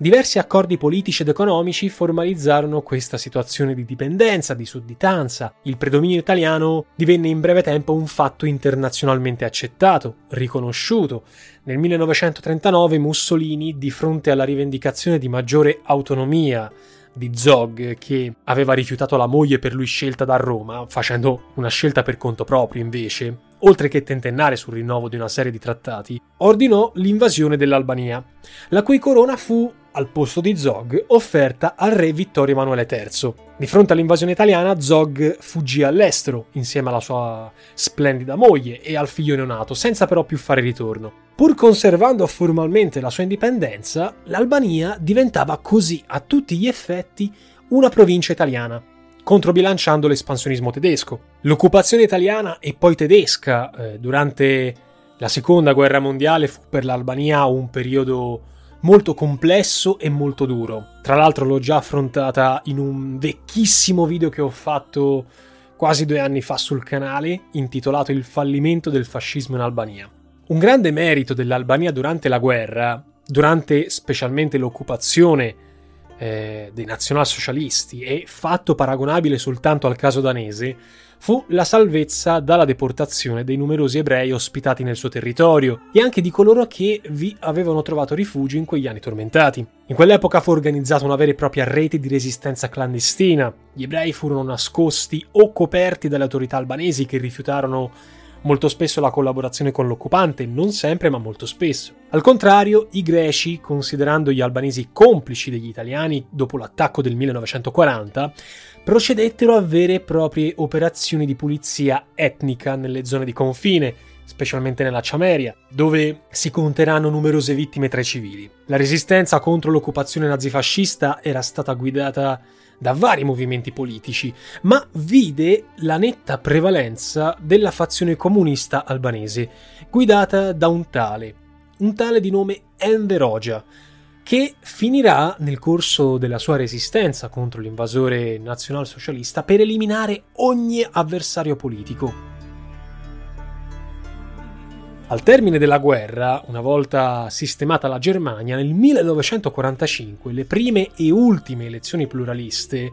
Diversi 0.00 0.38
accordi 0.38 0.78
politici 0.78 1.22
ed 1.22 1.28
economici 1.28 1.88
formalizzarono 1.88 2.82
questa 2.82 3.16
situazione 3.16 3.74
di 3.74 3.84
dipendenza, 3.84 4.54
di 4.54 4.64
sudditanza. 4.64 5.52
Il 5.62 5.76
predominio 5.76 6.20
italiano 6.20 6.84
divenne 6.94 7.26
in 7.26 7.40
breve 7.40 7.62
tempo 7.62 7.94
un 7.94 8.06
fatto 8.06 8.46
internazionalmente 8.46 9.44
accettato, 9.44 10.18
riconosciuto. 10.28 11.24
Nel 11.64 11.78
1939 11.78 12.96
Mussolini, 12.98 13.76
di 13.76 13.90
fronte 13.90 14.30
alla 14.30 14.44
rivendicazione 14.44 15.18
di 15.18 15.28
maggiore 15.28 15.80
autonomia 15.82 16.70
di 17.18 17.32
Zog, 17.34 17.98
che 17.98 18.32
aveva 18.44 18.72
rifiutato 18.72 19.16
la 19.16 19.26
moglie 19.26 19.58
per 19.58 19.74
lui 19.74 19.86
scelta 19.86 20.24
da 20.24 20.36
Roma, 20.36 20.86
facendo 20.88 21.50
una 21.54 21.68
scelta 21.68 22.02
per 22.02 22.16
conto 22.16 22.44
proprio 22.44 22.80
invece, 22.80 23.36
oltre 23.60 23.88
che 23.88 24.02
tentennare 24.02 24.56
sul 24.56 24.74
rinnovo 24.74 25.08
di 25.08 25.16
una 25.16 25.28
serie 25.28 25.52
di 25.52 25.58
trattati, 25.58 26.20
ordinò 26.38 26.92
l'invasione 26.94 27.56
dell'Albania, 27.56 28.24
la 28.70 28.82
cui 28.82 28.98
corona 28.98 29.36
fu 29.36 29.72
al 29.92 30.08
posto 30.08 30.40
di 30.40 30.56
Zog, 30.56 31.06
offerta 31.08 31.74
al 31.76 31.90
re 31.90 32.12
Vittorio 32.12 32.54
Emanuele 32.54 32.86
III. 32.88 33.34
Di 33.56 33.66
fronte 33.66 33.92
all'invasione 33.92 34.30
italiana, 34.30 34.80
Zog 34.80 35.38
fuggì 35.40 35.82
all'estero 35.82 36.46
insieme 36.52 36.90
alla 36.90 37.00
sua 37.00 37.50
splendida 37.74 38.36
moglie 38.36 38.80
e 38.80 38.96
al 38.96 39.08
figlio 39.08 39.34
neonato, 39.34 39.74
senza 39.74 40.06
però 40.06 40.22
più 40.22 40.38
fare 40.38 40.60
ritorno. 40.60 41.26
Pur 41.34 41.54
conservando 41.56 42.26
formalmente 42.28 43.00
la 43.00 43.10
sua 43.10 43.24
indipendenza, 43.24 44.14
l'Albania 44.24 44.96
diventava 45.00 45.58
così 45.58 46.02
a 46.06 46.20
tutti 46.20 46.56
gli 46.56 46.68
effetti 46.68 47.32
una 47.70 47.88
provincia 47.88 48.32
italiana, 48.32 48.80
controbilanciando 49.24 50.06
l'espansionismo 50.06 50.70
tedesco. 50.70 51.27
L'occupazione 51.42 52.02
italiana 52.02 52.58
e 52.58 52.74
poi 52.76 52.96
tedesca 52.96 53.70
eh, 53.70 53.98
durante 54.00 54.74
la 55.18 55.28
seconda 55.28 55.72
guerra 55.72 56.00
mondiale 56.00 56.48
fu 56.48 56.62
per 56.68 56.84
l'Albania 56.84 57.44
un 57.44 57.70
periodo 57.70 58.42
molto 58.80 59.14
complesso 59.14 59.98
e 60.00 60.08
molto 60.08 60.46
duro. 60.46 60.86
Tra 61.02 61.14
l'altro 61.14 61.44
l'ho 61.44 61.60
già 61.60 61.76
affrontata 61.76 62.60
in 62.64 62.78
un 62.78 63.18
vecchissimo 63.18 64.04
video 64.04 64.28
che 64.30 64.40
ho 64.40 64.50
fatto 64.50 65.26
quasi 65.76 66.06
due 66.06 66.18
anni 66.18 66.40
fa 66.40 66.56
sul 66.56 66.82
canale, 66.82 67.42
intitolato 67.52 68.10
Il 68.10 68.24
fallimento 68.24 68.90
del 68.90 69.06
fascismo 69.06 69.54
in 69.54 69.62
Albania. 69.62 70.10
Un 70.48 70.58
grande 70.58 70.90
merito 70.90 71.34
dell'Albania 71.34 71.92
durante 71.92 72.28
la 72.28 72.38
guerra, 72.38 73.00
durante 73.24 73.90
specialmente 73.90 74.58
l'occupazione 74.58 75.54
eh, 76.18 76.70
dei 76.74 76.84
nazionalsocialisti 76.84 78.00
e 78.00 78.24
fatto 78.26 78.74
paragonabile 78.74 79.38
soltanto 79.38 79.86
al 79.86 79.96
caso 79.96 80.20
danese, 80.20 80.76
fu 81.18 81.44
la 81.48 81.64
salvezza 81.64 82.40
dalla 82.40 82.64
deportazione 82.64 83.44
dei 83.44 83.56
numerosi 83.56 83.98
ebrei 83.98 84.32
ospitati 84.32 84.82
nel 84.82 84.96
suo 84.96 85.08
territorio 85.08 85.82
e 85.92 86.00
anche 86.00 86.20
di 86.20 86.30
coloro 86.30 86.66
che 86.66 87.00
vi 87.10 87.36
avevano 87.40 87.82
trovato 87.82 88.14
rifugio 88.14 88.56
in 88.56 88.64
quegli 88.64 88.86
anni 88.86 89.00
tormentati. 89.00 89.66
In 89.86 89.94
quell'epoca 89.96 90.40
fu 90.40 90.50
organizzata 90.50 91.04
una 91.04 91.16
vera 91.16 91.32
e 91.32 91.34
propria 91.34 91.64
rete 91.64 91.98
di 91.98 92.08
resistenza 92.08 92.68
clandestina. 92.68 93.52
Gli 93.72 93.82
ebrei 93.82 94.12
furono 94.12 94.42
nascosti 94.42 95.24
o 95.32 95.52
coperti 95.52 96.08
dalle 96.08 96.24
autorità 96.24 96.56
albanesi 96.56 97.04
che 97.04 97.18
rifiutarono 97.18 97.90
molto 98.42 98.68
spesso 98.68 99.00
la 99.00 99.10
collaborazione 99.10 99.72
con 99.72 99.86
l'occupante, 99.86 100.46
non 100.46 100.72
sempre 100.72 101.10
ma 101.10 101.18
molto 101.18 101.46
spesso. 101.46 101.92
Al 102.10 102.22
contrario, 102.22 102.88
i 102.92 103.02
greci, 103.02 103.60
considerando 103.60 104.32
gli 104.32 104.40
albanesi 104.40 104.90
complici 104.92 105.50
degli 105.50 105.68
italiani 105.68 106.24
dopo 106.30 106.56
l'attacco 106.56 107.02
del 107.02 107.16
1940, 107.16 108.32
procedettero 108.88 109.54
a 109.54 109.60
vere 109.60 109.92
e 109.92 110.00
proprie 110.00 110.54
operazioni 110.56 111.26
di 111.26 111.34
pulizia 111.34 112.06
etnica 112.14 112.74
nelle 112.74 113.04
zone 113.04 113.26
di 113.26 113.34
confine, 113.34 113.94
specialmente 114.24 114.82
nella 114.82 115.02
Ciameria, 115.02 115.54
dove 115.68 116.22
si 116.30 116.50
conteranno 116.50 117.10
numerose 117.10 117.52
vittime 117.52 117.88
tra 117.88 118.00
i 118.00 118.04
civili. 118.04 118.50
La 118.64 118.78
resistenza 118.78 119.40
contro 119.40 119.70
l'occupazione 119.70 120.26
nazifascista 120.26 121.22
era 121.22 121.42
stata 121.42 121.74
guidata 121.74 122.40
da 122.78 122.94
vari 122.94 123.24
movimenti 123.24 123.72
politici, 123.72 124.32
ma 124.62 124.82
vide 124.92 125.64
la 125.80 125.98
netta 125.98 126.38
prevalenza 126.38 127.36
della 127.38 127.70
fazione 127.70 128.16
comunista 128.16 128.86
albanese, 128.86 129.50
guidata 129.90 130.52
da 130.52 130.68
un 130.68 130.88
tale, 130.88 131.34
un 131.80 131.94
tale 131.94 132.20
di 132.20 132.30
nome 132.30 132.62
Enver 132.78 133.20
Hoxha, 133.20 133.62
che 134.28 134.56
finirà 134.60 135.36
nel 135.38 135.58
corso 135.58 136.18
della 136.18 136.36
sua 136.36 136.56
resistenza 136.56 137.30
contro 137.30 137.62
l'invasore 137.62 138.36
nazionalsocialista 138.36 139.42
per 139.42 139.62
eliminare 139.62 140.24
ogni 140.32 140.86
avversario 140.90 141.56
politico. 141.56 142.12
Al 145.06 145.22
termine 145.22 145.56
della 145.56 145.78
guerra, 145.78 146.42
una 146.46 146.60
volta 146.60 147.30
sistemata 147.30 147.88
la 147.88 147.98
Germania, 147.98 148.56
nel 148.56 148.74
1945 148.74 150.30
le 150.34 150.44
prime 150.44 150.90
e 150.94 151.10
ultime 151.10 151.64
elezioni 151.64 152.06
pluraliste 152.06 152.92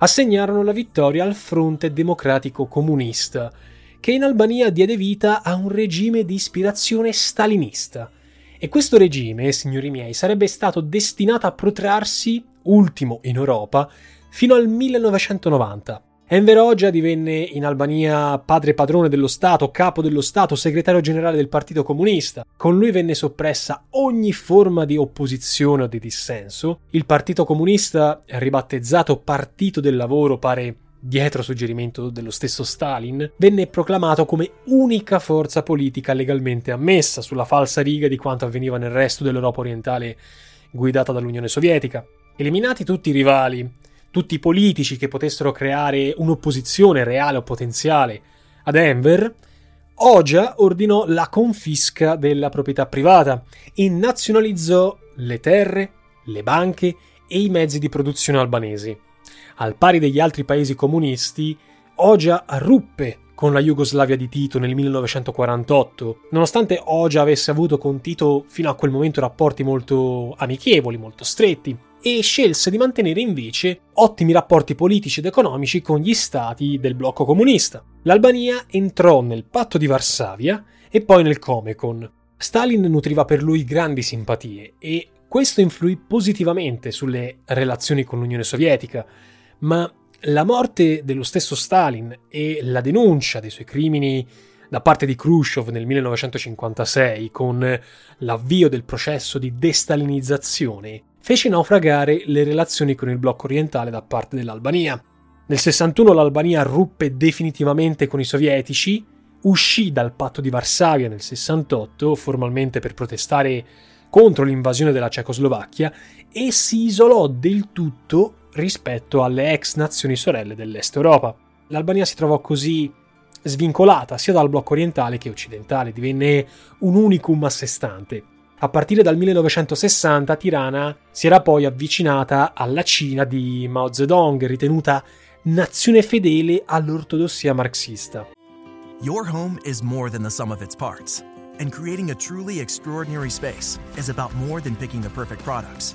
assegnarono 0.00 0.62
la 0.62 0.72
vittoria 0.72 1.24
al 1.24 1.34
Fronte 1.34 1.90
Democratico 1.90 2.66
Comunista, 2.66 3.50
che 3.98 4.12
in 4.12 4.24
Albania 4.24 4.68
diede 4.68 4.98
vita 4.98 5.42
a 5.42 5.54
un 5.54 5.70
regime 5.70 6.26
di 6.26 6.34
ispirazione 6.34 7.12
stalinista, 7.12 8.10
e 8.58 8.68
questo 8.68 8.96
regime, 8.98 9.52
signori 9.52 9.90
miei, 9.90 10.14
sarebbe 10.14 10.46
stato 10.46 10.80
destinato 10.80 11.46
a 11.46 11.52
protrarsi, 11.52 12.44
ultimo 12.62 13.20
in 13.22 13.36
Europa, 13.36 13.88
fino 14.30 14.54
al 14.54 14.68
1990. 14.68 16.02
Enver 16.28 16.58
Hoxha 16.58 16.90
divenne 16.90 17.36
in 17.36 17.64
Albania 17.64 18.36
padre 18.38 18.74
padrone 18.74 19.08
dello 19.08 19.28
Stato, 19.28 19.70
capo 19.70 20.02
dello 20.02 20.20
Stato, 20.20 20.56
segretario 20.56 21.00
generale 21.00 21.36
del 21.36 21.48
Partito 21.48 21.84
Comunista. 21.84 22.44
Con 22.56 22.76
lui 22.76 22.90
venne 22.90 23.14
soppressa 23.14 23.84
ogni 23.90 24.32
forma 24.32 24.84
di 24.84 24.96
opposizione 24.96 25.84
o 25.84 25.86
di 25.86 26.00
dissenso. 26.00 26.80
Il 26.90 27.06
Partito 27.06 27.44
Comunista, 27.44 28.20
ribattezzato 28.26 29.18
Partito 29.18 29.80
del 29.80 29.94
Lavoro, 29.94 30.38
pare 30.38 30.74
dietro 31.06 31.42
suggerimento 31.42 32.10
dello 32.10 32.32
stesso 32.32 32.64
Stalin, 32.64 33.32
venne 33.36 33.68
proclamato 33.68 34.24
come 34.24 34.50
unica 34.64 35.20
forza 35.20 35.62
politica 35.62 36.12
legalmente 36.12 36.72
ammessa, 36.72 37.22
sulla 37.22 37.44
falsa 37.44 37.80
riga 37.80 38.08
di 38.08 38.16
quanto 38.16 38.44
avveniva 38.44 38.76
nel 38.76 38.90
resto 38.90 39.22
dell'Europa 39.22 39.60
orientale 39.60 40.16
guidata 40.70 41.12
dall'Unione 41.12 41.46
Sovietica. 41.46 42.04
Eliminati 42.34 42.84
tutti 42.84 43.10
i 43.10 43.12
rivali, 43.12 43.70
tutti 44.10 44.34
i 44.34 44.40
politici 44.40 44.96
che 44.96 45.08
potessero 45.08 45.52
creare 45.52 46.12
un'opposizione 46.16 47.04
reale 47.04 47.38
o 47.38 47.42
potenziale 47.42 48.20
a 48.64 48.70
Denver, 48.72 49.34
Oja 49.98 50.54
ordinò 50.58 51.06
la 51.06 51.28
confisca 51.30 52.16
della 52.16 52.50
proprietà 52.50 52.84
privata 52.84 53.42
e 53.72 53.88
nazionalizzò 53.88 54.98
le 55.14 55.40
terre, 55.40 55.92
le 56.24 56.42
banche 56.42 56.94
e 57.26 57.40
i 57.40 57.48
mezzi 57.48 57.78
di 57.78 57.88
produzione 57.88 58.38
albanesi 58.38 59.04
al 59.56 59.76
pari 59.76 59.98
degli 59.98 60.20
altri 60.20 60.44
paesi 60.44 60.74
comunisti, 60.74 61.56
Oja 61.96 62.44
ruppe 62.46 63.18
con 63.34 63.52
la 63.52 63.60
Jugoslavia 63.60 64.16
di 64.16 64.28
Tito 64.28 64.58
nel 64.58 64.74
1948, 64.74 66.20
nonostante 66.30 66.80
Oja 66.82 67.20
avesse 67.20 67.50
avuto 67.50 67.78
con 67.78 68.00
Tito 68.00 68.44
fino 68.48 68.70
a 68.70 68.74
quel 68.74 68.90
momento 68.90 69.20
rapporti 69.20 69.62
molto 69.62 70.34
amichevoli, 70.36 70.96
molto 70.96 71.22
stretti, 71.22 71.76
e 72.00 72.22
scelse 72.22 72.70
di 72.70 72.78
mantenere 72.78 73.20
invece 73.20 73.80
ottimi 73.94 74.32
rapporti 74.32 74.74
politici 74.74 75.20
ed 75.20 75.26
economici 75.26 75.82
con 75.82 75.98
gli 75.98 76.14
stati 76.14 76.78
del 76.78 76.94
blocco 76.94 77.24
comunista. 77.24 77.82
L'Albania 78.02 78.64
entrò 78.68 79.20
nel 79.22 79.44
patto 79.44 79.76
di 79.76 79.86
Varsavia 79.86 80.64
e 80.88 81.00
poi 81.00 81.22
nel 81.22 81.38
Comecon. 81.38 82.08
Stalin 82.36 82.82
nutriva 82.82 83.24
per 83.24 83.42
lui 83.42 83.64
grandi 83.64 84.02
simpatie 84.02 84.74
e 84.78 85.08
questo 85.26 85.60
influì 85.60 85.96
positivamente 85.96 86.90
sulle 86.90 87.38
relazioni 87.46 88.04
con 88.04 88.20
l'Unione 88.20 88.44
Sovietica, 88.44 89.04
ma 89.60 89.90
la 90.20 90.44
morte 90.44 91.02
dello 91.04 91.22
stesso 91.22 91.54
Stalin 91.54 92.16
e 92.28 92.60
la 92.62 92.80
denuncia 92.80 93.40
dei 93.40 93.50
suoi 93.50 93.66
crimini 93.66 94.26
da 94.68 94.80
parte 94.80 95.06
di 95.06 95.14
Khrushchev 95.14 95.68
nel 95.68 95.86
1956 95.86 97.30
con 97.30 97.80
l'avvio 98.18 98.68
del 98.68 98.84
processo 98.84 99.38
di 99.38 99.54
destalinizzazione 99.56 101.02
fece 101.20 101.48
naufragare 101.48 102.22
le 102.26 102.44
relazioni 102.44 102.94
con 102.94 103.10
il 103.10 103.18
blocco 103.18 103.46
orientale 103.46 103.90
da 103.90 104.00
parte 104.00 104.36
dell'Albania. 104.36 105.02
Nel 105.48 105.58
61 105.58 106.12
l'Albania 106.12 106.62
ruppe 106.62 107.16
definitivamente 107.16 108.06
con 108.06 108.20
i 108.20 108.24
sovietici, 108.24 109.04
uscì 109.42 109.90
dal 109.90 110.12
patto 110.12 110.40
di 110.40 110.50
Varsavia 110.50 111.08
nel 111.08 111.20
68 111.20 112.14
formalmente 112.14 112.78
per 112.78 112.94
protestare 112.94 113.64
contro 114.08 114.44
l'invasione 114.44 114.92
della 114.92 115.08
Cecoslovacchia 115.08 115.92
e 116.30 116.52
si 116.52 116.84
isolò 116.84 117.26
del 117.26 117.70
tutto 117.72 118.45
rispetto 118.56 119.22
alle 119.22 119.52
ex 119.52 119.76
nazioni 119.76 120.16
sorelle 120.16 120.54
dell'Est 120.54 120.96
Europa. 120.96 121.34
L'Albania 121.68 122.04
si 122.04 122.16
trovò 122.16 122.40
così 122.40 122.92
svincolata 123.42 124.18
sia 124.18 124.32
dal 124.32 124.48
blocco 124.48 124.72
orientale 124.72 125.18
che 125.18 125.28
occidentale, 125.28 125.92
divenne 125.92 126.46
un 126.78 126.94
unicum 126.96 127.44
a 127.44 127.50
sé 127.50 127.66
stante. 127.66 128.22
A 128.58 128.68
partire 128.68 129.02
dal 129.02 129.16
1960 129.16 130.36
Tirana 130.36 130.96
si 131.10 131.26
era 131.26 131.42
poi 131.42 131.64
avvicinata 131.64 132.52
alla 132.54 132.82
Cina 132.82 133.24
di 133.24 133.68
Mao 133.68 133.92
Zedong, 133.92 134.44
ritenuta 134.46 135.04
nazione 135.42 136.02
fedele 136.02 136.62
all'ortodossia 136.64 137.52
marxista. 137.52 138.26
Your 139.02 139.28
home 139.30 139.58
is 139.64 139.80
more 139.82 140.10
than 140.10 140.22
the 140.22 140.30
sum 140.30 140.50
of 140.50 140.62
its 140.62 140.74
parts, 140.74 141.22
and 141.58 141.70
creating 141.70 142.10
a 142.10 142.14
truly 142.14 142.60
extraordinary 142.60 143.28
space 143.28 143.78
is 143.96 144.08
about 144.08 144.32
more 144.34 144.62
than 144.62 144.74
picking 144.74 145.02
the 145.02 145.10
perfect 145.10 145.42
products. 145.42 145.94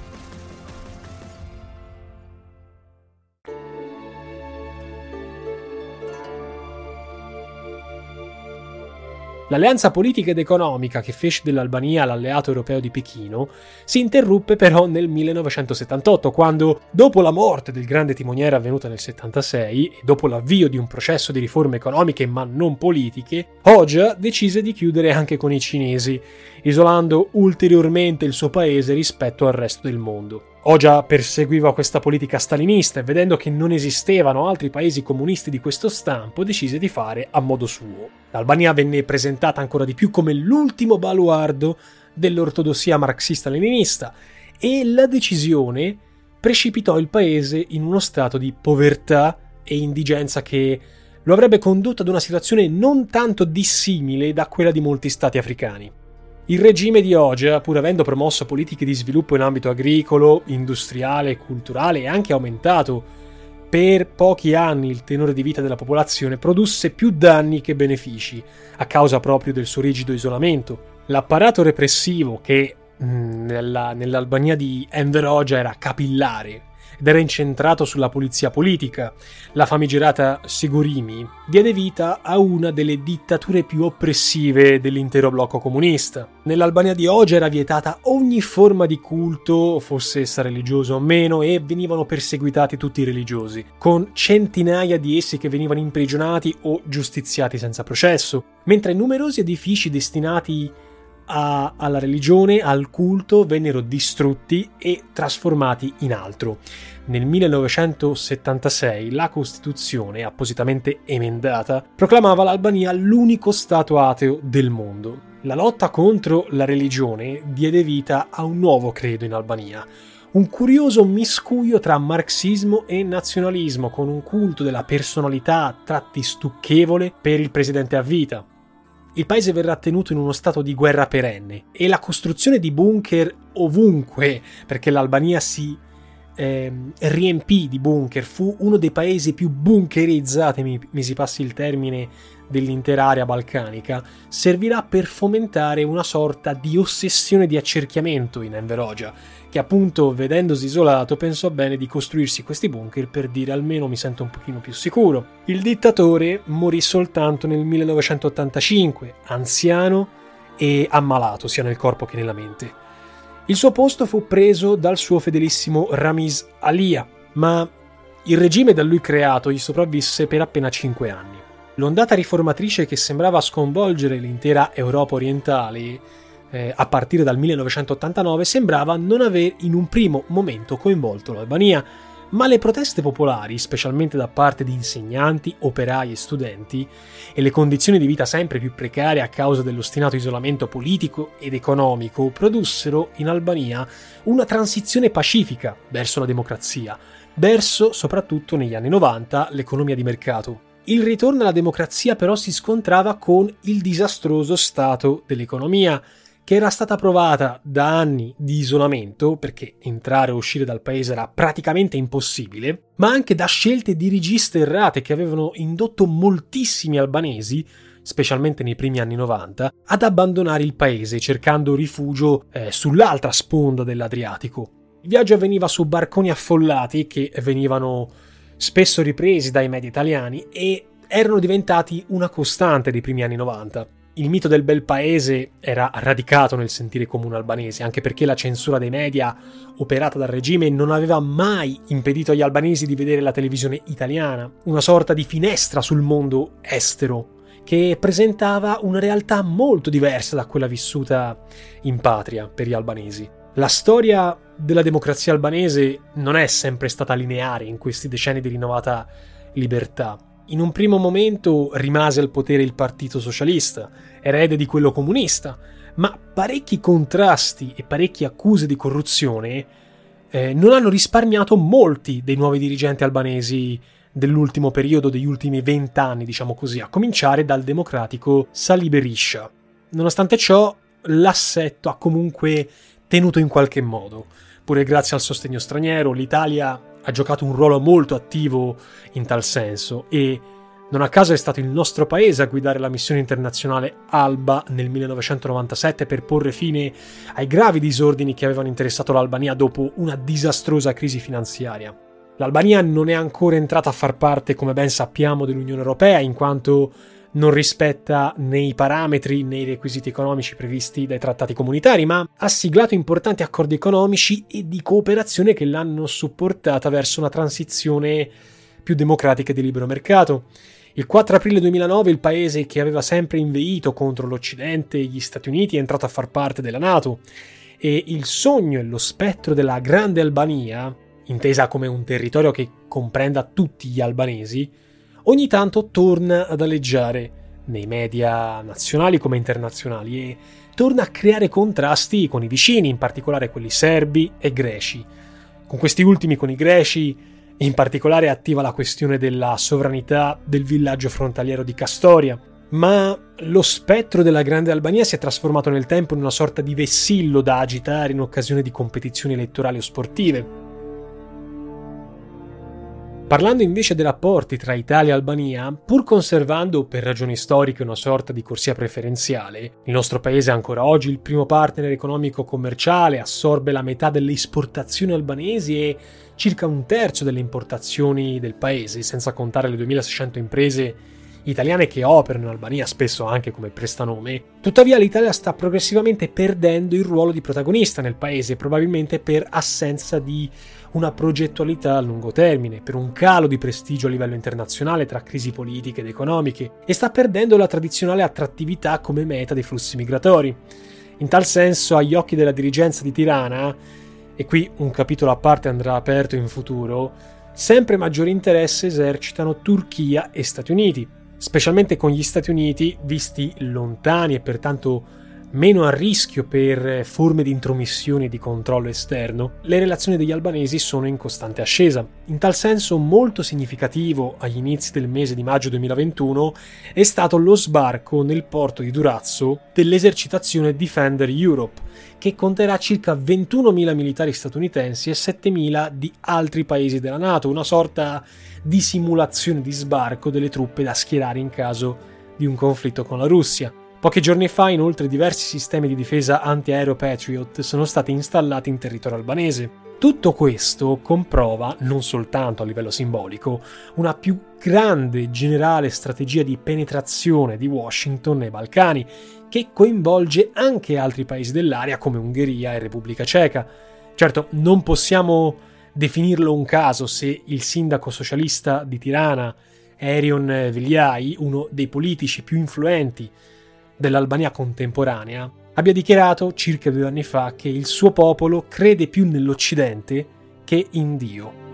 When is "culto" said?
88.99-89.79, 102.89-103.45, 124.21-124.63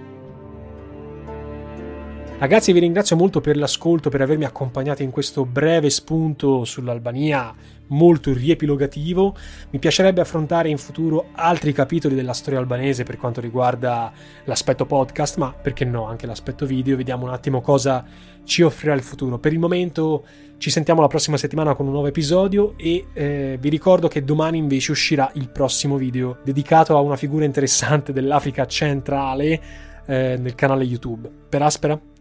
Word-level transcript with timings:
Ragazzi, 2.39 2.71
vi 2.71 2.79
ringrazio 2.79 3.15
molto 3.15 3.41
per 3.41 3.57
l'ascolto, 3.57 4.11
per 4.11 4.21
avermi 4.21 4.45
accompagnato 4.45 5.01
in 5.01 5.09
questo 5.09 5.43
breve 5.43 5.89
spunto 5.89 6.65
sull'Albania 6.65 7.51
molto 7.87 8.31
riepilogativo. 8.31 9.35
Mi 9.71 9.79
piacerebbe 9.79 10.21
affrontare 10.21 10.69
in 10.69 10.77
futuro 10.77 11.29
altri 11.31 11.73
capitoli 11.73 12.13
della 12.13 12.33
storia 12.33 12.59
albanese 12.59 13.03
per 13.03 13.17
quanto 13.17 13.41
riguarda 13.41 14.11
l'aspetto 14.43 14.85
podcast, 14.85 15.37
ma 15.37 15.51
perché 15.51 15.83
no, 15.83 16.05
anche 16.05 16.27
l'aspetto 16.27 16.67
video. 16.67 16.95
Vediamo 16.95 17.25
un 17.25 17.31
attimo 17.31 17.59
cosa 17.59 18.05
ci 18.43 18.61
offrirà 18.61 18.93
il 18.93 19.01
futuro. 19.01 19.39
Per 19.39 19.51
il 19.51 19.57
momento 19.57 20.23
ci 20.59 20.69
sentiamo 20.69 21.01
la 21.01 21.07
prossima 21.07 21.37
settimana 21.37 21.73
con 21.73 21.87
un 21.87 21.93
nuovo 21.93 22.07
episodio 22.07 22.75
e 22.77 23.07
eh, 23.13 23.57
vi 23.59 23.69
ricordo 23.69 24.07
che 24.07 24.23
domani 24.23 24.59
invece 24.59 24.91
uscirà 24.91 25.31
il 25.33 25.49
prossimo 25.49 25.97
video 25.97 26.37
dedicato 26.43 26.95
a 26.95 26.99
una 26.99 27.15
figura 27.15 27.45
interessante 27.45 28.13
dell'Africa 28.13 28.67
centrale 28.67 29.59
eh, 30.05 30.37
nel 30.37 30.53
canale 30.53 30.83
YouTube. 30.83 31.29
Per 31.49 31.61
Aspera, 31.63 31.99